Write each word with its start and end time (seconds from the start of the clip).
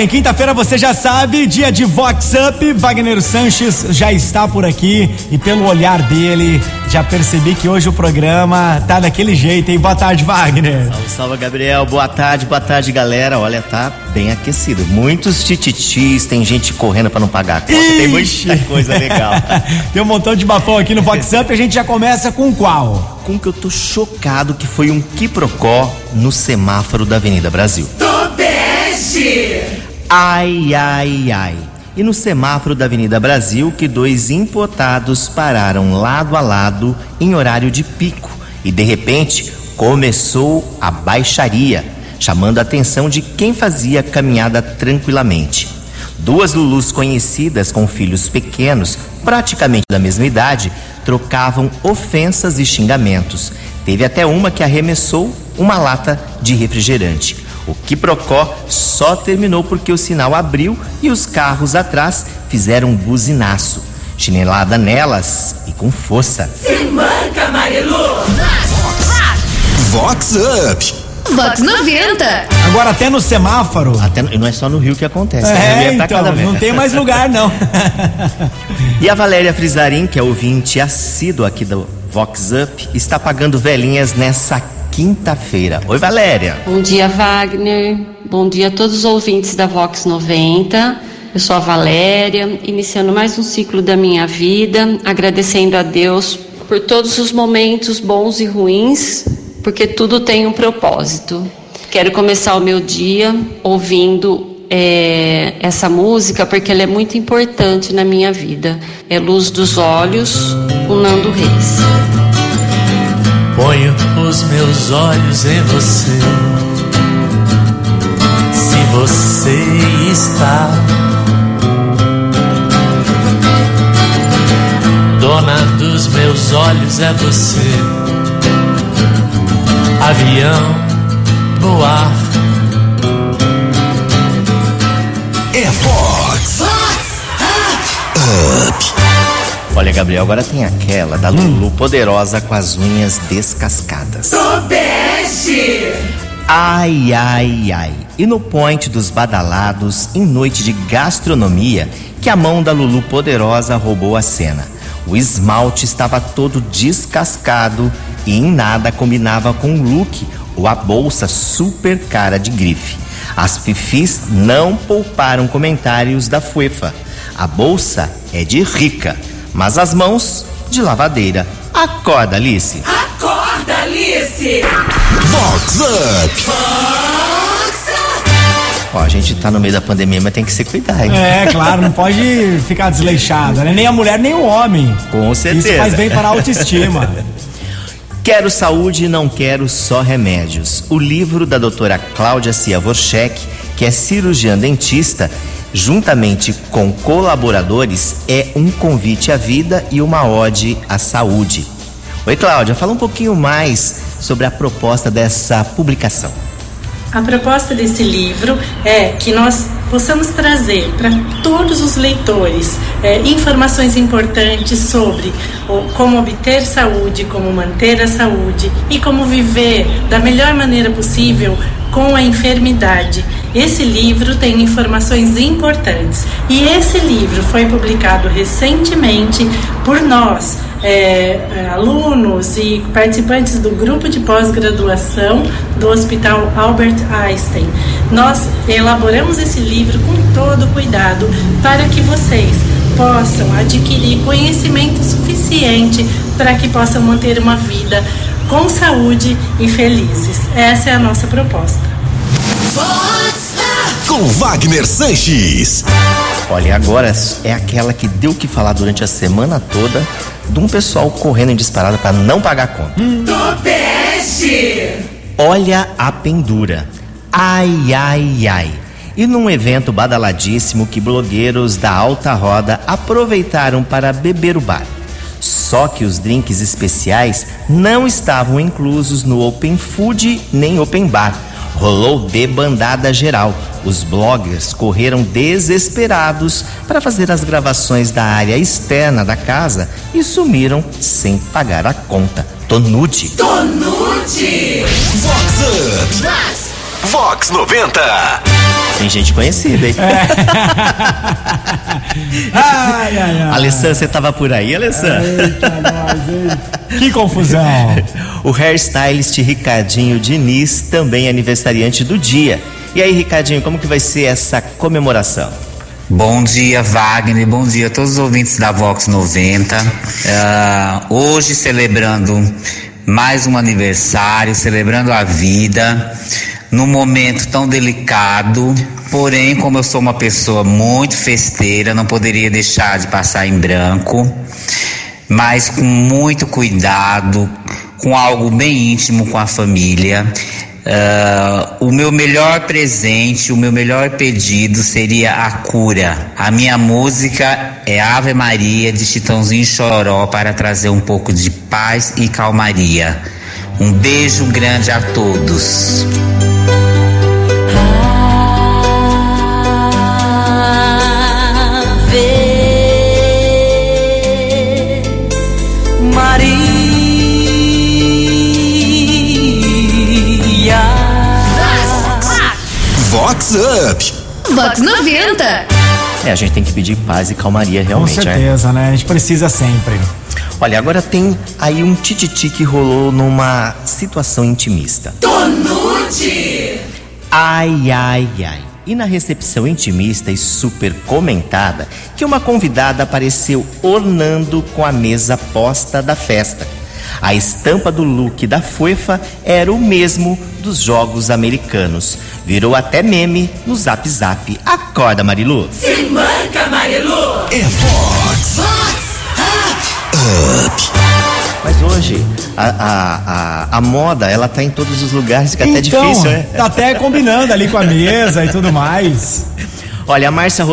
bem, 0.00 0.08
quinta-feira 0.08 0.54
você 0.54 0.78
já 0.78 0.94
sabe, 0.94 1.46
dia 1.46 1.70
de 1.70 1.84
Vox 1.84 2.32
Up. 2.32 2.72
Wagner 2.72 3.20
Sanches 3.20 3.84
já 3.90 4.10
está 4.10 4.48
por 4.48 4.64
aqui 4.64 5.10
e 5.30 5.36
pelo 5.36 5.66
olhar 5.66 6.00
dele, 6.00 6.58
já 6.88 7.04
percebi 7.04 7.54
que 7.54 7.68
hoje 7.68 7.86
o 7.90 7.92
programa 7.92 8.82
tá 8.88 8.98
daquele 8.98 9.34
jeito, 9.34 9.70
hein? 9.70 9.78
Boa 9.78 9.94
tarde, 9.94 10.24
Wagner. 10.24 10.86
Salve, 10.86 11.08
salve, 11.10 11.36
Gabriel. 11.36 11.84
Boa 11.84 12.08
tarde, 12.08 12.46
boa 12.46 12.62
tarde, 12.62 12.90
galera. 12.92 13.38
Olha, 13.38 13.60
tá 13.60 13.92
bem 14.14 14.32
aquecido. 14.32 14.86
Muitos 14.86 15.44
tititis, 15.44 16.24
tem 16.24 16.42
gente 16.46 16.72
correndo 16.72 17.10
para 17.10 17.20
não 17.20 17.28
pagar 17.28 17.58
a 17.58 17.60
conta, 17.60 17.74
Ixi. 17.74 17.98
tem 17.98 18.08
muita 18.08 18.56
coisa 18.64 18.96
legal. 18.96 19.34
tem 19.92 20.00
um 20.00 20.06
montão 20.06 20.34
de 20.34 20.46
bafão 20.46 20.78
aqui 20.78 20.94
no 20.94 21.02
Vox 21.02 21.30
Up, 21.34 21.52
a 21.52 21.56
gente 21.56 21.74
já 21.74 21.84
começa 21.84 22.32
com 22.32 22.54
qual? 22.54 23.20
Com 23.26 23.38
que 23.38 23.48
eu 23.48 23.52
tô 23.52 23.68
chocado 23.68 24.54
que 24.54 24.66
foi 24.66 24.90
um 24.90 24.98
quiprocó 25.02 25.94
no 26.14 26.32
semáforo 26.32 27.04
da 27.04 27.16
Avenida 27.16 27.50
Brasil. 27.50 27.86
Tobeste! 27.98 29.49
Ai, 30.12 30.74
ai, 30.74 31.30
ai. 31.30 31.56
E 31.96 32.02
no 32.02 32.12
semáforo 32.12 32.74
da 32.74 32.86
Avenida 32.86 33.20
Brasil, 33.20 33.72
que 33.78 33.86
dois 33.86 34.28
importados 34.28 35.28
pararam 35.28 35.92
lado 35.92 36.36
a 36.36 36.40
lado 36.40 36.96
em 37.20 37.36
horário 37.36 37.70
de 37.70 37.84
pico. 37.84 38.28
E 38.64 38.72
de 38.72 38.82
repente 38.82 39.52
começou 39.76 40.76
a 40.80 40.90
baixaria, 40.90 41.84
chamando 42.18 42.58
a 42.58 42.62
atenção 42.62 43.08
de 43.08 43.22
quem 43.22 43.54
fazia 43.54 44.02
caminhada 44.02 44.60
tranquilamente. 44.60 45.68
Duas 46.18 46.54
Lulus 46.54 46.90
conhecidas 46.90 47.70
com 47.70 47.86
filhos 47.86 48.28
pequenos, 48.28 48.98
praticamente 49.24 49.84
da 49.88 49.98
mesma 50.00 50.26
idade, 50.26 50.72
trocavam 51.04 51.70
ofensas 51.84 52.58
e 52.58 52.66
xingamentos. 52.66 53.52
Teve 53.84 54.04
até 54.04 54.26
uma 54.26 54.50
que 54.50 54.64
arremessou 54.64 55.32
uma 55.56 55.78
lata 55.78 56.20
de 56.42 56.56
refrigerante. 56.56 57.36
O 57.70 57.74
quiprocó 57.86 58.52
só 58.68 59.14
terminou 59.14 59.62
porque 59.62 59.92
o 59.92 59.96
sinal 59.96 60.34
abriu 60.34 60.76
e 61.00 61.08
os 61.08 61.24
carros 61.24 61.76
atrás 61.76 62.26
fizeram 62.48 62.88
um 62.88 62.96
buzinaço. 62.96 63.84
Chinelada 64.18 64.76
nelas 64.76 65.54
e 65.68 65.72
com 65.72 65.88
força. 65.88 66.50
Se 66.52 66.86
manca, 66.86 67.48
Marilu! 67.52 68.24
Vox 69.90 70.34
Up! 70.34 70.94
Vox 71.32 71.60
90! 71.60 72.48
Agora 72.66 72.90
até 72.90 73.08
no 73.08 73.20
semáforo. 73.20 73.96
Até, 74.00 74.20
não 74.20 74.48
é 74.48 74.50
só 74.50 74.68
no 74.68 74.78
Rio 74.78 74.96
que 74.96 75.04
acontece. 75.04 75.52
É, 75.52 75.92
né? 75.92 76.04
então, 76.04 76.34
não 76.34 76.56
tem 76.56 76.72
mais 76.72 76.92
lugar 76.92 77.28
não. 77.28 77.52
e 79.00 79.08
a 79.08 79.14
Valéria 79.14 79.54
Frisarim, 79.54 80.08
que 80.08 80.18
é 80.18 80.22
ouvinte 80.24 80.80
assíduo 80.80 81.46
aqui 81.46 81.64
do 81.64 81.88
Vox 82.10 82.50
Up, 82.50 82.88
está 82.92 83.16
pagando 83.16 83.60
velhinhas 83.60 84.12
nessa 84.14 84.60
quinta-feira. 85.00 85.80
Oi, 85.88 85.96
Valéria. 85.96 86.58
Bom 86.66 86.82
dia, 86.82 87.08
Wagner. 87.08 87.96
Bom 88.28 88.46
dia 88.50 88.66
a 88.66 88.70
todos 88.70 88.98
os 88.98 89.04
ouvintes 89.06 89.54
da 89.54 89.66
Vox 89.66 90.04
90. 90.04 91.00
Eu 91.32 91.40
sou 91.40 91.56
a 91.56 91.58
Valéria, 91.58 92.60
iniciando 92.64 93.10
mais 93.10 93.38
um 93.38 93.42
ciclo 93.42 93.80
da 93.80 93.96
minha 93.96 94.26
vida, 94.26 94.98
agradecendo 95.02 95.74
a 95.74 95.82
Deus 95.82 96.38
por 96.68 96.80
todos 96.80 97.16
os 97.16 97.32
momentos 97.32 97.98
bons 97.98 98.40
e 98.40 98.44
ruins, 98.44 99.24
porque 99.62 99.86
tudo 99.86 100.20
tem 100.20 100.46
um 100.46 100.52
propósito. 100.52 101.50
Quero 101.90 102.12
começar 102.12 102.54
o 102.56 102.60
meu 102.60 102.78
dia 102.78 103.34
ouvindo 103.62 104.54
é, 104.68 105.54
essa 105.60 105.88
música 105.88 106.44
porque 106.44 106.70
ela 106.70 106.82
é 106.82 106.86
muito 106.86 107.16
importante 107.16 107.94
na 107.94 108.04
minha 108.04 108.34
vida. 108.34 108.78
É 109.08 109.18
Luz 109.18 109.50
dos 109.50 109.78
Olhos, 109.78 110.52
o 110.90 110.94
Nando 110.94 111.30
Reis. 111.30 112.29
Ponho 113.70 113.94
os 114.28 114.42
meus 114.42 114.90
olhos 114.90 115.44
em 115.44 115.62
você. 115.62 116.18
Se 118.52 118.76
você 118.90 120.10
está 120.10 120.70
dona 125.20 125.54
dos 125.78 126.08
meus 126.08 126.52
olhos 126.52 126.98
é 126.98 127.12
você. 127.12 127.70
Avião 130.00 130.74
no 131.60 131.84
ar. 131.84 132.10
É 135.54 135.70
Fox. 135.70 136.58
Vox 136.58 137.22
Up. 138.66 138.99
Olha, 139.80 139.92
Gabriel, 139.92 140.24
agora 140.24 140.44
tem 140.44 140.62
aquela 140.62 141.16
da 141.16 141.30
Lulu 141.30 141.70
poderosa 141.70 142.38
com 142.38 142.52
as 142.52 142.76
unhas 142.76 143.16
descascadas. 143.30 144.28
Tobeste! 144.28 145.90
Ai, 146.46 147.14
ai, 147.14 147.72
ai. 147.72 147.92
E 148.18 148.26
no 148.26 148.38
point 148.38 148.90
dos 148.90 149.08
badalados, 149.08 150.10
em 150.14 150.26
noite 150.26 150.62
de 150.62 150.72
gastronomia, 150.72 151.88
que 152.20 152.28
a 152.28 152.36
mão 152.36 152.62
da 152.62 152.72
Lulu 152.72 153.00
poderosa 153.00 153.74
roubou 153.76 154.18
a 154.18 154.20
cena. 154.20 154.68
O 155.06 155.16
esmalte 155.16 155.86
estava 155.86 156.20
todo 156.20 156.60
descascado 156.60 157.90
e 158.26 158.36
em 158.36 158.52
nada 158.52 158.92
combinava 158.92 159.54
com 159.54 159.76
o 159.76 159.82
look 159.82 160.26
ou 160.56 160.68
a 160.68 160.74
bolsa 160.74 161.26
super 161.26 161.98
cara 162.00 162.38
de 162.38 162.50
grife. 162.50 162.98
As 163.34 163.56
fifis 163.56 164.24
não 164.28 164.76
pouparam 164.76 165.48
comentários 165.48 166.28
da 166.28 166.38
fuefa. 166.38 166.94
A 167.34 167.46
bolsa 167.46 168.12
é 168.34 168.44
de 168.44 168.62
rica, 168.62 169.16
mas 169.54 169.78
as 169.78 169.94
mãos 169.94 170.44
de 170.70 170.80
lavadeira. 170.82 171.46
Acorda, 171.72 172.36
Alice. 172.36 172.82
Acorda, 172.84 173.74
Alice! 173.82 174.62
Vox 175.30 175.80
Up. 175.80 176.42
Vox 176.46 177.10
Ó, 178.92 178.98
a 178.98 179.08
gente 179.08 179.36
tá 179.36 179.50
no 179.50 179.60
meio 179.60 179.72
da 179.72 179.80
pandemia, 179.80 180.20
mas 180.20 180.32
tem 180.32 180.44
que 180.44 180.52
se 180.52 180.64
cuidar, 180.64 181.04
hein? 181.04 181.16
É, 181.16 181.46
claro, 181.46 181.80
não 181.80 181.92
pode 181.92 182.60
ficar 182.66 182.90
desleixado, 182.90 183.60
né? 183.60 183.72
Nem 183.72 183.86
a 183.86 183.92
mulher, 183.92 184.18
nem 184.18 184.34
o 184.34 184.42
homem. 184.42 184.96
Com 185.12 185.32
certeza. 185.32 185.68
Isso 185.68 185.78
faz 185.78 185.94
bem 185.94 186.10
para 186.10 186.26
a 186.26 186.30
autoestima. 186.32 187.08
Quero 188.22 188.50
saúde 188.50 189.06
e 189.06 189.08
não 189.08 189.30
quero 189.30 189.66
só 189.66 190.02
remédios. 190.02 190.84
O 190.90 190.98
livro 190.98 191.46
da 191.46 191.56
doutora 191.56 191.98
Cláudia 191.98 192.52
Ciavorchek, 192.52 193.40
que 193.78 193.84
é 193.84 193.90
cirurgiã 193.90 194.58
dentista, 194.58 195.30
juntamente 195.72 196.52
com 196.70 196.92
colaboradores, 196.92 198.16
é 198.28 198.48
um 198.56 198.70
convite 198.70 199.30
à 199.30 199.36
vida 199.36 199.84
e 199.90 200.00
uma 200.02 200.26
ode 200.26 200.76
à 200.88 200.98
saúde. 200.98 201.66
Oi, 202.26 202.36
Cláudia, 202.36 202.74
fala 202.74 202.92
um 202.92 202.96
pouquinho 202.96 203.34
mais 203.34 204.02
sobre 204.20 204.44
a 204.44 204.50
proposta 204.50 205.10
dessa 205.10 205.64
publicação. 205.64 206.30
A 207.12 207.20
proposta 207.22 207.74
desse 207.74 208.04
livro 208.04 208.56
é 208.84 209.08
que 209.08 209.32
nós 209.32 209.66
possamos 209.90 210.28
trazer 210.28 210.88
para 210.96 211.10
todos 211.42 211.80
os 211.80 211.96
leitores 211.96 212.78
é, 213.02 213.18
informações 213.22 213.96
importantes 213.96 214.78
sobre 214.78 215.32
o, 215.68 215.92
como 215.94 216.20
obter 216.20 216.62
saúde, 216.62 217.24
como 217.24 217.52
manter 217.52 218.00
a 218.00 218.06
saúde 218.06 218.70
e 218.88 219.00
como 219.00 219.24
viver 219.24 219.86
da 220.08 220.20
melhor 220.20 220.54
maneira 220.54 220.90
possível 220.90 221.58
com 221.90 222.14
a 222.14 222.22
enfermidade. 222.22 223.24
Esse 223.54 223.82
livro 223.82 224.36
tem 224.36 224.62
informações 224.62 225.36
importantes 225.36 226.24
e 226.48 226.62
esse 226.68 226.98
livro 226.98 227.42
foi 227.42 227.66
publicado 227.66 228.28
recentemente 228.28 229.44
por 229.84 230.00
nós, 230.00 230.58
é, 230.84 231.68
alunos 231.72 232.56
e 232.56 232.80
participantes 232.94 233.58
do 233.58 233.70
grupo 233.70 234.08
de 234.08 234.20
pós-graduação 234.20 235.42
do 235.80 235.88
Hospital 235.88 236.52
Albert 236.56 236.94
Einstein. 237.12 237.68
Nós 238.12 238.46
elaboramos 238.68 239.36
esse 239.38 239.58
livro 239.58 239.98
com 239.98 240.32
todo 240.32 240.72
cuidado 240.72 241.28
para 241.60 241.88
que 241.88 242.00
vocês 242.02 242.56
possam 242.96 243.52
adquirir 243.58 244.22
conhecimento 244.24 245.02
suficiente 245.02 246.06
para 246.36 246.54
que 246.54 246.68
possam 246.68 247.02
manter 247.02 247.38
uma 247.40 247.56
vida 247.56 248.04
com 248.48 248.68
saúde 248.68 249.36
e 249.58 249.68
felizes. 249.68 250.40
Essa 250.54 250.90
é 250.90 250.92
a 250.92 250.98
nossa 251.00 251.26
proposta. 251.26 251.80
Up! 252.76 253.29
Com 254.10 254.26
Wagner 254.26 254.84
Sanches. 254.84 255.84
Olha, 256.50 256.74
agora 256.74 257.14
é 257.44 257.52
aquela 257.52 257.92
que 257.92 258.08
deu 258.08 258.32
o 258.32 258.34
que 258.34 258.48
falar 258.48 258.72
durante 258.72 259.04
a 259.04 259.06
semana 259.06 259.60
toda 259.60 260.04
de 260.48 260.58
um 260.58 260.66
pessoal 260.66 261.08
correndo 261.12 261.50
em 261.50 261.56
disparada 261.56 261.96
para 261.96 262.12
não 262.12 262.40
pagar 262.40 262.64
a 262.64 262.66
conta. 262.66 262.94
Tobeste! 263.24 264.96
Olha 265.38 265.90
a 265.96 266.10
pendura. 266.10 266.88
Ai, 267.32 267.94
ai, 267.94 268.48
ai. 268.48 268.72
E 269.16 269.28
num 269.28 269.48
evento 269.48 269.92
badaladíssimo 269.92 270.88
que 270.88 271.00
blogueiros 271.00 271.76
da 271.76 271.92
alta 271.92 272.34
roda 272.34 272.80
aproveitaram 272.88 273.84
para 273.84 274.12
beber 274.12 274.56
o 274.56 274.60
bar. 274.60 274.82
Só 275.38 275.86
que 275.86 276.04
os 276.04 276.18
drinks 276.18 276.60
especiais 276.60 277.46
não 277.68 278.08
estavam 278.08 278.58
inclusos 278.58 279.22
no 279.22 279.40
Open 279.40 279.78
Food 279.78 280.40
nem 280.52 280.80
Open 280.80 281.06
Bar. 281.06 281.49
Rolou 281.80 282.28
debandada 282.28 283.10
geral. 283.10 283.54
Os 283.86 284.04
bloggers 284.04 284.74
correram 284.74 285.22
desesperados 285.22 286.62
para 286.86 287.00
fazer 287.00 287.32
as 287.32 287.42
gravações 287.42 288.10
da 288.10 288.22
área 288.22 288.58
externa 288.58 289.24
da 289.24 289.34
casa 289.34 289.88
e 290.12 290.22
sumiram 290.22 290.84
sem 291.00 291.38
pagar 291.38 291.86
a 291.86 291.94
conta. 291.94 292.46
Tô 292.68 292.78
nude. 292.78 293.30
Tonude! 293.30 294.84
Vox 295.16 295.54
Up. 296.02 296.14
Vox! 296.22 296.70
Vox 297.10 297.50
90. 297.50 298.59
Tem 299.00 299.08
gente 299.08 299.32
conhecida, 299.32 299.88
hein? 299.88 299.94
Ai, 302.52 303.16
ai, 303.16 303.42
ai. 303.42 303.50
Alessandra, 303.52 303.94
você 303.94 304.06
tava 304.06 304.32
por 304.32 304.52
aí, 304.52 304.74
Alessandra? 304.74 305.24
Eita, 305.24 305.70
nós, 305.70 306.28
hein? 306.28 306.98
Que 306.98 307.10
confusão. 307.12 307.64
O 308.44 308.50
hairstylist 308.50 309.38
Ricardinho 309.38 310.18
Diniz 310.18 310.82
também 310.82 311.28
é 311.28 311.30
aniversariante 311.30 312.04
do 312.04 312.18
dia. 312.18 312.60
E 312.94 313.00
aí, 313.02 313.12
Ricardinho, 313.12 313.62
como 313.62 313.78
que 313.78 313.86
vai 313.86 314.00
ser 314.00 314.24
essa 314.24 314.60
comemoração? 314.60 315.50
Bom 316.08 316.42
dia, 316.44 316.82
Wagner. 316.82 317.46
Bom 317.46 317.64
dia 317.64 317.86
a 317.86 317.90
todos 317.90 318.12
os 318.12 318.18
ouvintes 318.18 318.58
da 318.58 318.70
Vox 318.70 319.06
90. 319.06 319.76
Ah, 320.26 321.06
hoje 321.08 321.54
celebrando 321.54 322.52
mais 323.06 323.46
um 323.46 323.56
aniversário, 323.56 324.54
celebrando 324.54 325.12
a 325.12 325.24
vida, 325.24 326.12
num 326.70 326.86
momento 326.86 327.48
tão 327.48 327.68
delicado. 327.68 328.74
Porém, 329.10 329.56
como 329.56 329.78
eu 329.78 329.82
sou 329.82 330.00
uma 330.00 330.14
pessoa 330.14 330.62
muito 330.62 331.16
festeira, 331.16 331.94
não 331.94 332.06
poderia 332.06 332.50
deixar 332.50 332.98
de 332.98 333.08
passar 333.08 333.46
em 333.46 333.58
branco, 333.58 334.32
mas 335.28 335.68
com 335.68 335.82
muito 335.82 336.46
cuidado, 336.46 337.50
com 337.98 338.16
algo 338.16 338.50
bem 338.50 338.92
íntimo 338.92 339.26
com 339.26 339.38
a 339.38 339.46
família. 339.46 340.32
Ah, 340.86 341.76
o 341.80 341.92
meu 341.92 342.10
melhor 342.10 342.60
presente, 342.60 343.52
o 343.52 343.56
meu 343.56 343.70
melhor 343.70 344.10
pedido 344.10 344.82
seria 344.82 345.32
a 345.32 345.50
cura. 345.50 346.32
A 346.36 346.50
minha 346.50 346.78
música 346.78 347.82
é 347.84 348.00
Ave 348.00 348.32
Maria 348.32 348.92
de 348.92 349.04
Chitãozinho 349.04 349.64
Choró 349.64 350.26
para 350.26 350.52
trazer 350.52 350.88
um 350.88 351.00
pouco 351.00 351.32
de 351.32 351.50
paz 351.50 352.14
e 352.16 352.28
calmaria. 352.28 353.20
Um 353.78 353.92
beijo 353.92 354.46
grande 354.46 354.90
a 354.90 355.00
todos. 355.00 356.06
Maria. 366.14 366.70
Vox 373.10 373.54
Up. 373.54 374.12
Vox 374.54 374.80
90. 374.80 375.44
É, 376.24 376.32
a 376.32 376.34
gente 376.34 376.52
tem 376.52 376.62
que 376.62 376.72
pedir 376.72 376.96
paz 376.96 377.30
e 377.30 377.34
calmaria 377.34 377.82
Com 377.82 377.88
realmente, 377.88 378.16
né? 378.16 378.22
certeza, 378.22 378.72
né? 378.72 378.88
A 378.88 378.90
gente 378.90 379.04
precisa 379.06 379.48
sempre. 379.48 379.98
Olha, 380.60 380.78
agora 380.78 381.00
tem 381.00 381.38
aí 381.58 381.82
um 381.82 381.94
tititi 381.94 382.50
que 382.50 382.62
rolou 382.62 383.10
numa 383.10 383.74
situação 383.86 384.44
intimista. 384.44 385.14
Tonute. 385.20 386.80
Ai, 387.30 387.90
ai, 387.90 388.28
ai. 388.44 388.69
E 388.90 388.94
na 388.96 389.04
recepção 389.04 389.68
intimista 389.68 390.32
e 390.32 390.36
super 390.36 390.92
comentada, 391.06 391.86
que 392.16 392.24
uma 392.24 392.40
convidada 392.40 393.04
apareceu 393.04 393.64
ornando 393.80 394.64
com 394.74 394.84
a 394.84 394.90
mesa 394.90 395.36
posta 395.36 396.02
da 396.02 396.16
festa. 396.16 396.66
A 397.22 397.32
estampa 397.32 397.92
do 397.92 398.02
look 398.02 398.48
da 398.48 398.60
Fuefa 398.60 399.20
era 399.44 399.72
o 399.72 399.78
mesmo 399.78 400.36
dos 400.58 400.80
jogos 400.80 401.30
americanos. 401.30 402.18
Virou 402.44 402.74
até 402.74 403.00
meme 403.00 403.48
no 403.64 403.76
Zap 403.76 404.08
Zap. 404.08 404.58
Acorda, 404.66 405.22
Marilu. 405.22 405.68
Se 405.72 406.02
manca, 406.06 406.66
Marilu. 406.66 407.46
É 407.52 407.60
Vox 407.60 408.58
Up. 408.58 409.00
Mas 411.62 411.80
hoje, 411.80 412.26
a, 412.56 412.64
a, 412.64 413.14
a, 413.72 413.78
a 413.78 413.80
moda, 413.80 414.30
ela 414.30 414.48
tá 414.48 414.62
em 414.62 414.70
todos 414.70 415.02
os 415.02 415.12
lugares, 415.12 415.52
fica 415.52 415.64
até 415.64 415.78
então, 415.78 416.08
difícil, 416.08 416.30
né? 416.30 416.46
tá 416.56 416.66
até 416.66 416.94
combinando 416.94 417.52
ali 417.52 417.68
com 417.68 417.78
a 417.78 417.84
mesa 417.84 418.44
e 418.44 418.48
tudo 418.48 418.72
mais. 418.72 419.46
Olha, 420.06 420.28
a 420.28 420.30
Márcia 420.30 420.64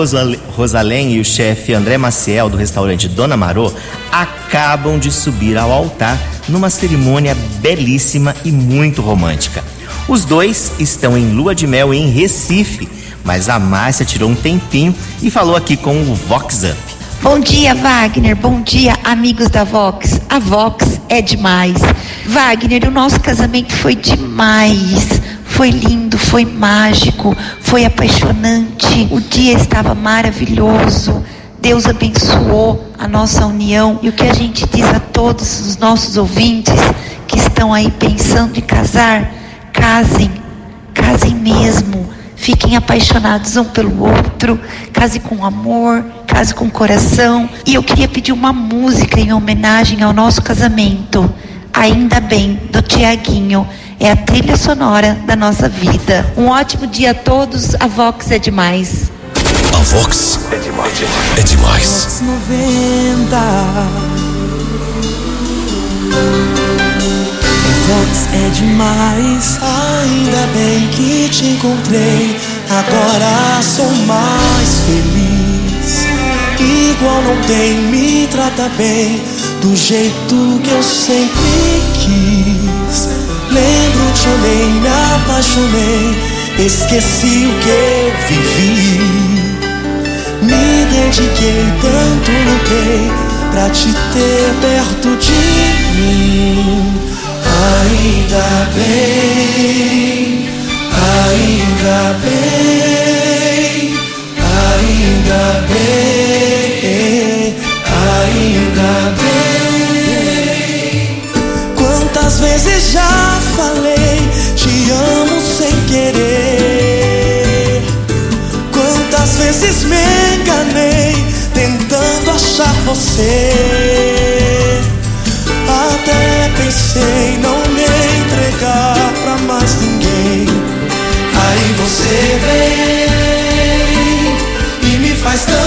Rosalém 0.56 1.13
e 1.13 1.19
o 1.19 1.25
chefe 1.25 1.71
André 1.71 1.97
Maciel, 1.97 2.50
do 2.50 2.57
restaurante 2.57 3.07
Dona 3.07 3.38
Marô, 3.38 3.71
acabam 4.12 4.97
de 4.97 5.12
subir 5.12 5.57
ao 5.57 5.71
altar 5.71 6.18
numa 6.50 6.71
cerimônia 6.71 7.38
belíssima 7.59 8.35
e 8.44 8.51
muito 8.51 9.00
romântica. 9.00 9.63
Os 10.07 10.25
dois 10.25 10.71
estão 10.80 11.15
em 11.18 11.33
lua 11.33 11.53
de 11.53 11.68
mel 11.68 11.94
em 11.94 12.09
Recife, 12.09 12.89
mas 13.23 13.47
a 13.47 13.59
Márcia 13.59 14.06
tirou 14.06 14.30
um 14.30 14.35
tempinho 14.35 14.95
e 15.21 15.30
falou 15.30 15.56
aqui 15.56 15.77
com 15.77 16.01
o 16.01 16.15
Vox 16.15 16.63
Up. 16.63 16.97
Bom 17.21 17.39
dia, 17.39 17.75
Wagner. 17.75 18.35
Bom 18.35 18.62
dia, 18.62 18.95
amigos 19.03 19.50
da 19.50 19.63
Vox. 19.63 20.21
A 20.30 20.39
Vox 20.39 20.96
é 21.09 21.21
demais. 21.21 21.77
Wagner, 22.25 22.88
o 22.88 22.92
nosso 22.92 23.19
casamento 23.19 23.74
foi 23.74 23.95
demais. 23.95 25.21
Foi 25.45 25.69
lindo, 25.69 26.18
foi 26.18 26.45
mágico, 26.45 27.36
foi 27.62 27.86
apaixonante. 27.86 29.07
O 29.12 29.19
dia 29.19 29.54
estava 29.54 29.95
maravilhoso. 29.95 31.24
Deus 31.59 31.86
abençoou 31.86 32.92
a 32.98 33.07
nossa 33.07 33.45
união. 33.45 34.00
E 34.01 34.09
o 34.09 34.13
que 34.13 34.24
a 34.24 34.33
gente 34.33 34.68
diz 34.68 34.88
a 34.88 35.00
todos 35.00 35.68
os 35.68 35.77
nossos 35.77 36.18
ouvintes 36.18 36.75
que 37.27 37.38
estão 37.38 37.74
aí 37.74 37.89
pensando 37.92 38.57
em 38.57 38.62
casar, 38.62 39.31
casem, 39.74 40.31
casem 40.94 41.33
mesmo. 41.33 42.07
Fiquem 42.36 42.75
apaixonados 42.75 43.57
um 43.57 43.65
pelo 43.65 44.04
outro, 44.04 44.59
case 44.94 45.19
com 45.19 45.44
amor, 45.44 46.06
case 46.27 46.53
com 46.53 46.69
coração. 46.69 47.50
E 47.65 47.74
eu 47.75 47.81
queria 47.81 48.07
pedir 48.07 48.33
uma 48.33 48.53
música 48.53 49.19
em 49.19 49.33
homenagem 49.33 50.03
ao 50.03 50.13
nosso 50.13 50.41
casamento. 50.41 51.33
Ainda 51.74 52.19
bem, 52.19 52.59
do 52.71 52.81
Tiaguinho. 52.81 53.68
É 54.00 54.12
a 54.12 54.15
trilha 54.15 54.56
sonora 54.56 55.18
da 55.25 55.35
nossa 55.35 55.68
vida. 55.68 56.31
Um 56.38 56.50
ótimo 56.50 56.85
dia 56.85 57.12
a 57.12 57.13
todos. 57.15 57.74
A 57.79 57.88
Vox 57.88 58.29
é 58.29 58.38
demais. 58.38 59.12
A 59.74 59.77
Vox 59.77 60.39
é 60.51 60.57
demais. 60.57 60.94
É 61.38 61.41
demais. 61.41 62.21
90. 62.21 63.38
Vox 67.88 68.27
é 68.33 68.50
demais. 68.50 69.59
Ainda 69.62 70.47
bem 70.53 70.88
que 70.89 71.30
te 71.30 71.45
encontrei. 71.45 72.38
Agora 72.69 73.62
sou 73.62 73.89
mais 74.06 74.80
feliz. 74.85 75.26
Igual 76.59 77.21
não 77.24 77.42
tem, 77.44 77.77
me 77.92 78.27
trata 78.27 78.69
bem. 78.77 79.21
Do 79.62 79.75
jeito 79.75 80.62
que 80.63 80.71
eu 80.71 80.83
sempre 80.83 81.81
quis. 81.94 83.09
Lembro, 83.52 84.11
te 84.14 84.28
amei, 84.28 84.66
me 84.81 84.87
apaixonei. 85.16 86.16
Esqueci 86.59 87.47
o 87.47 87.54
que 87.59 87.69
eu 87.69 88.11
vivi. 88.28 89.47
Me 90.42 90.85
dediquei, 90.92 91.66
tanto 91.81 92.31
lutei 92.31 93.11
pra 93.52 93.69
te 93.69 93.90
ter 94.14 94.54
perto 94.61 95.16
de 95.18 95.33
mim. 95.95 96.94
Ainda 97.57 98.47
bem, 98.76 100.49
ainda 100.94 101.99
bem, 102.23 103.76
ainda 104.40 105.44
bem, 105.68 106.17
falei, 113.57 114.18
te 114.56 114.92
amo 114.92 115.42
sem 115.42 115.73
querer. 115.87 117.81
Quantas 118.71 119.31
vezes 119.37 119.83
me 119.83 119.97
enganei 120.35 121.16
tentando 121.56 122.30
achar 122.30 122.76
você. 122.85 123.52
Até 125.68 126.52
pensei 126.56 127.40
não 127.42 127.57
me 127.73 127.87
entregar 128.21 129.11
pra 129.23 129.35
mais 129.47 129.71
ninguém. 129.81 130.45
Aí 131.44 131.68
você 131.81 132.18
vem 132.45 132.78
e 134.92 134.97
me 134.99 135.14
faz 135.16 135.42
tão 135.45 135.67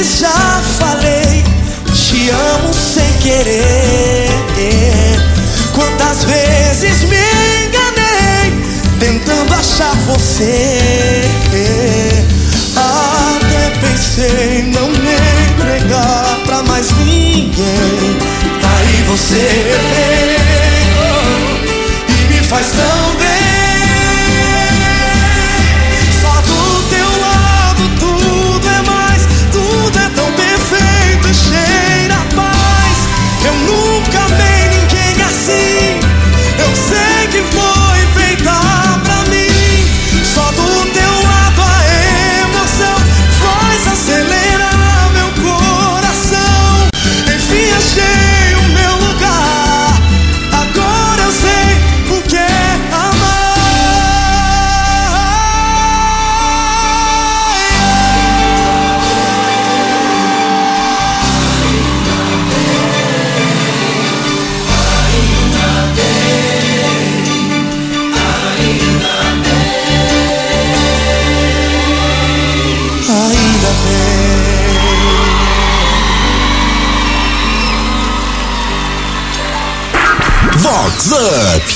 vezes 0.00 0.39
Up. 81.22 81.66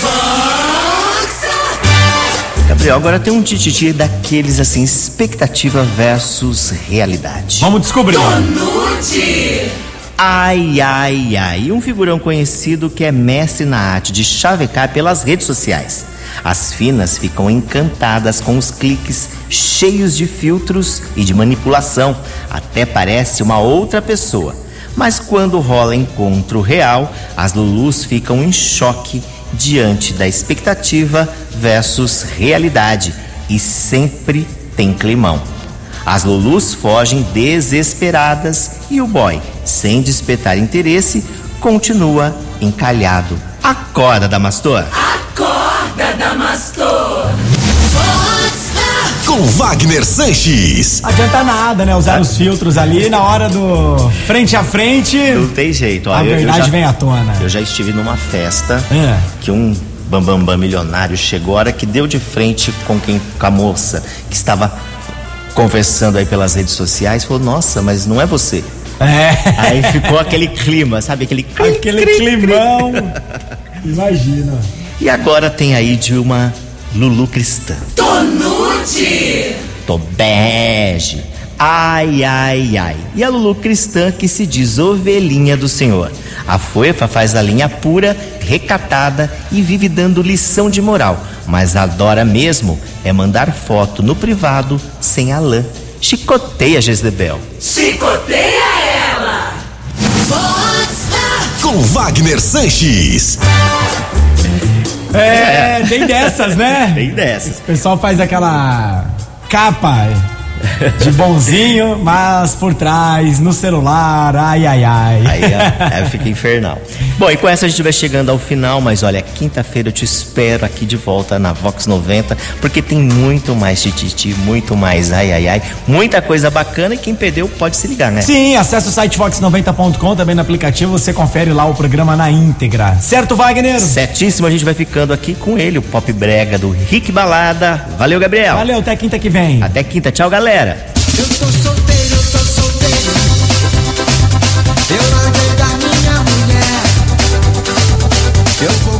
Gabriel, 2.67 2.97
agora 2.97 3.21
tem 3.21 3.31
um 3.31 3.43
tititi 3.43 3.93
daqueles 3.93 4.59
assim, 4.59 4.83
expectativa 4.83 5.83
versus 5.83 6.71
realidade. 6.71 7.59
Vamos 7.61 7.83
descobrir. 7.83 8.17
Nude. 8.17 9.71
Ai, 10.17 10.81
ai, 10.81 11.37
ai. 11.37 11.71
Um 11.71 11.79
figurão 11.79 12.19
conhecido 12.19 12.89
que 12.89 13.05
é 13.05 13.13
mestre 13.13 13.67
na 13.67 13.77
arte 13.77 14.13
de 14.13 14.25
chavecar 14.25 14.91
pelas 14.95 15.23
redes 15.23 15.47
sociais. 15.47 16.07
As 16.43 16.73
finas 16.73 17.19
ficam 17.19 17.51
encantadas 17.51 18.41
com 18.41 18.57
os 18.57 18.71
cliques 18.71 19.29
cheios 19.51 20.17
de 20.17 20.27
filtros 20.27 21.03
e 21.15 21.23
de 21.23 21.35
manipulação. 21.35 22.17
Até 22.49 22.87
parece 22.87 23.43
uma 23.43 23.59
outra 23.59 24.01
pessoa. 24.01 24.65
Mas 24.97 25.19
quando 25.19 25.59
rola 25.59 25.95
encontro 25.95 26.61
real, 26.61 27.13
as 27.37 27.53
Lulus 27.53 28.05
ficam 28.05 28.43
em 28.43 28.53
choque 28.53 29.23
diante 29.55 30.13
da 30.13 30.27
expectativa 30.27 31.29
versus 31.57 32.23
realidade. 32.23 33.15
E 33.49 33.59
sempre 33.59 34.47
tem 34.77 34.93
climão. 34.93 35.43
As 36.05 36.25
Lulus 36.25 36.75
fogem 36.75 37.23
desesperadas 37.33 38.73
e 38.91 39.01
o 39.01 39.07
boy, 39.07 39.41
sem 39.65 40.03
despertar 40.03 40.59
interesse, 40.59 41.25
continua 41.61 42.37
encalhado. 42.61 43.41
Acorda, 43.63 44.29
Damastor! 44.29 44.85
Acorda, 44.93 46.13
Damastor. 46.19 46.44
Com 49.27 49.41
Wagner 49.43 50.05
Sanches. 50.05 51.01
Adianta 51.03 51.43
nada, 51.43 51.85
né? 51.85 51.97
Usar 51.97 52.21
os 52.21 52.37
filtros 52.37 52.77
ali 52.77 53.09
na 53.09 53.21
hora 53.23 53.49
do 53.49 54.11
frente 54.27 54.55
a 54.55 54.63
frente. 54.63 55.17
Não 55.17 55.49
tem 55.49 55.73
jeito. 55.73 56.11
ó, 56.11 56.15
A 56.15 56.25
eu- 56.25 56.31
eu 56.31 56.37
verdade 56.37 56.59
já- 56.59 56.67
vem 56.67 56.85
à 56.85 56.93
tona. 56.93 57.35
Eu 57.41 57.49
já 57.49 57.61
estive 57.61 57.93
numa 57.93 58.17
festa 58.17 58.83
É. 58.93 59.19
que 59.41 59.51
um 59.51 59.75
bambambam 60.09 60.39
bam, 60.39 60.45
bam 60.47 60.57
milionário 60.59 61.17
chegou, 61.17 61.57
a 61.57 61.61
hora 61.61 61.73
que 61.73 61.87
deu 61.87 62.07
de 62.07 62.19
frente 62.19 62.73
com 62.87 62.99
quem 63.01 63.21
com 63.39 63.47
a 63.47 63.51
moça 63.51 64.03
que 64.29 64.37
estava 64.37 64.73
conversando 65.55 66.19
aí 66.19 66.27
pelas 66.27 66.55
redes 66.55 66.75
sociais, 66.75 67.25
falou: 67.25 67.43
"Nossa, 67.43 67.81
mas 67.83 68.07
não 68.07 68.21
é 68.21 68.27
você". 68.27 68.63
É. 69.01 69.37
Aí 69.59 69.83
ficou 69.91 70.19
aquele 70.21 70.47
clima, 70.49 71.01
sabe 71.01 71.25
aquele 71.25 71.43
cri, 71.57 71.69
Aquele 71.71 72.03
cri, 72.03 72.15
cri. 72.17 72.37
climão. 72.37 72.93
Imagina. 73.85 74.59
E 75.01 75.09
agora 75.11 75.51
tem 75.51 75.75
aí 75.75 75.97
de 75.97 76.15
uma 76.15 76.53
Lulu 76.95 77.27
cristã. 77.27 77.75
Tô 77.97 78.05
Tô 79.87 79.99
bege. 79.99 81.23
Ai, 81.59 82.23
ai, 82.25 82.77
ai. 82.77 82.97
E 83.15 83.25
a 83.25 83.29
Lulu 83.29 83.55
cristã 83.55 84.11
que 84.13 84.29
se 84.29 84.47
diz 84.47 84.79
ovelhinha 84.79 85.57
do 85.57 85.69
Senhor. 85.69 86.11
A 86.47 86.59
fofa 86.59 87.09
faz 87.09 87.35
a 87.35 87.41
linha 87.41 87.69
pura, 87.69 88.17
recatada 88.41 89.33
e 89.51 89.63
vive 89.63 89.89
dando 89.89 90.21
lição 90.21 90.69
de 90.69 90.83
moral. 90.83 91.25
Mas 91.47 91.77
adora 91.77 92.25
mesmo 92.25 92.79
é 93.05 93.13
mandar 93.13 93.53
foto 93.53 94.03
no 94.03 94.15
privado 94.15 94.81
sem 95.01 95.33
a 95.33 95.39
lã. 95.39 95.65
Chicoteia 96.01 96.83
Jezebel. 96.83 97.41
Chicoteia 97.59 98.65
ela. 99.15 99.55
Com 101.63 101.81
Wagner 101.81 102.39
Sanches. 102.39 103.39
É, 105.15 105.83
tem 105.89 106.07
dessas, 106.07 106.57
né? 106.57 106.93
Bem 106.95 107.11
dessas. 107.11 107.59
O 107.59 107.63
pessoal 107.63 107.99
faz 107.99 108.21
aquela 108.21 109.05
capa 109.49 110.09
de 110.99 111.11
bonzinho, 111.13 111.99
mas 112.03 112.55
por 112.55 112.75
trás, 112.75 113.41
no 113.41 113.53
celular, 113.53 114.35
ai, 114.37 114.67
ai, 114.67 114.85
ai. 114.85 115.23
Aí, 115.27 115.43
ó, 115.45 115.95
aí 115.97 116.07
fica 116.11 116.29
infernal. 116.29 116.79
Bom, 117.19 117.31
e 117.31 117.37
com 117.37 117.49
essa 117.49 117.67
a 117.67 117.69
gente 117.69 117.83
vai 117.83 117.93
chegando 117.93 118.31
ao 118.31 118.39
final, 118.39 118.81
mas 118.81 119.03
olha, 119.03 119.23
quinta-feira 119.23 119.89
eu 119.89 119.93
te 119.93 120.05
espero 120.05 120.65
aqui 120.65 120.85
de 120.85 120.97
volta 120.97 121.39
na 121.39 121.53
Vox 121.53 121.87
90, 121.87 122.37
porque 122.61 122.83
tem 122.83 122.99
muito 122.99 123.55
mais 123.55 123.83
tititi, 123.83 124.35
muito 124.45 124.77
mais 124.77 125.13
ai, 125.13 125.33
ai, 125.33 125.49
ai, 125.49 125.63
muita 125.87 126.21
coisa 126.21 126.51
bacana 126.51 126.95
e 126.95 126.99
quem 126.99 127.15
perdeu 127.15 127.49
pode 127.49 127.77
se 127.77 127.87
ligar, 127.87 128.11
né? 128.11 128.23
Sim, 128.23 128.57
acesse 128.57 128.89
o 128.89 128.91
site 128.91 129.19
fox90.com, 129.19 130.17
também 130.17 130.35
no 130.35 130.41
aplicativo 130.41 130.93
você 130.93 131.13
confere 131.13 131.53
lá 131.53 131.65
o 131.65 131.75
programa 131.75 132.17
na 132.17 132.31
íntegra. 132.31 132.97
Certo, 133.01 133.37
Wagner? 133.37 133.81
Certíssimo, 133.81 134.47
a 134.47 134.51
gente 134.51 134.65
vai 134.65 134.75
ficando 134.75 135.13
aqui 135.13 135.35
com 135.35 135.59
ele, 135.59 135.79
o 135.79 135.83
Pop 135.83 136.13
Brega 136.13 136.59
do 136.59 136.71
Rick 136.71 137.13
Balada. 137.13 137.87
Valeu, 137.99 138.19
Gabriel. 138.19 138.57
Valeu, 138.57 138.79
até 138.79 138.97
quinta 138.97 139.19
que 139.19 139.29
vem. 139.29 139.63
Até 139.63 139.83
quinta, 139.83 140.11
tchau, 140.11 140.29
galera 140.29 140.54
galera. 140.55 140.79
Eu 141.19 141.27
tô 141.27 141.47
solteiro, 141.51 142.15
eu 142.15 142.23
tô 142.31 142.39
solteiro. 142.39 143.13
Eu 144.89 145.03
larguei 145.11 145.51
da 145.57 145.67
minha 145.79 146.23
mulher. 146.23 146.83
Eu 148.63 148.71
vou 148.85 148.94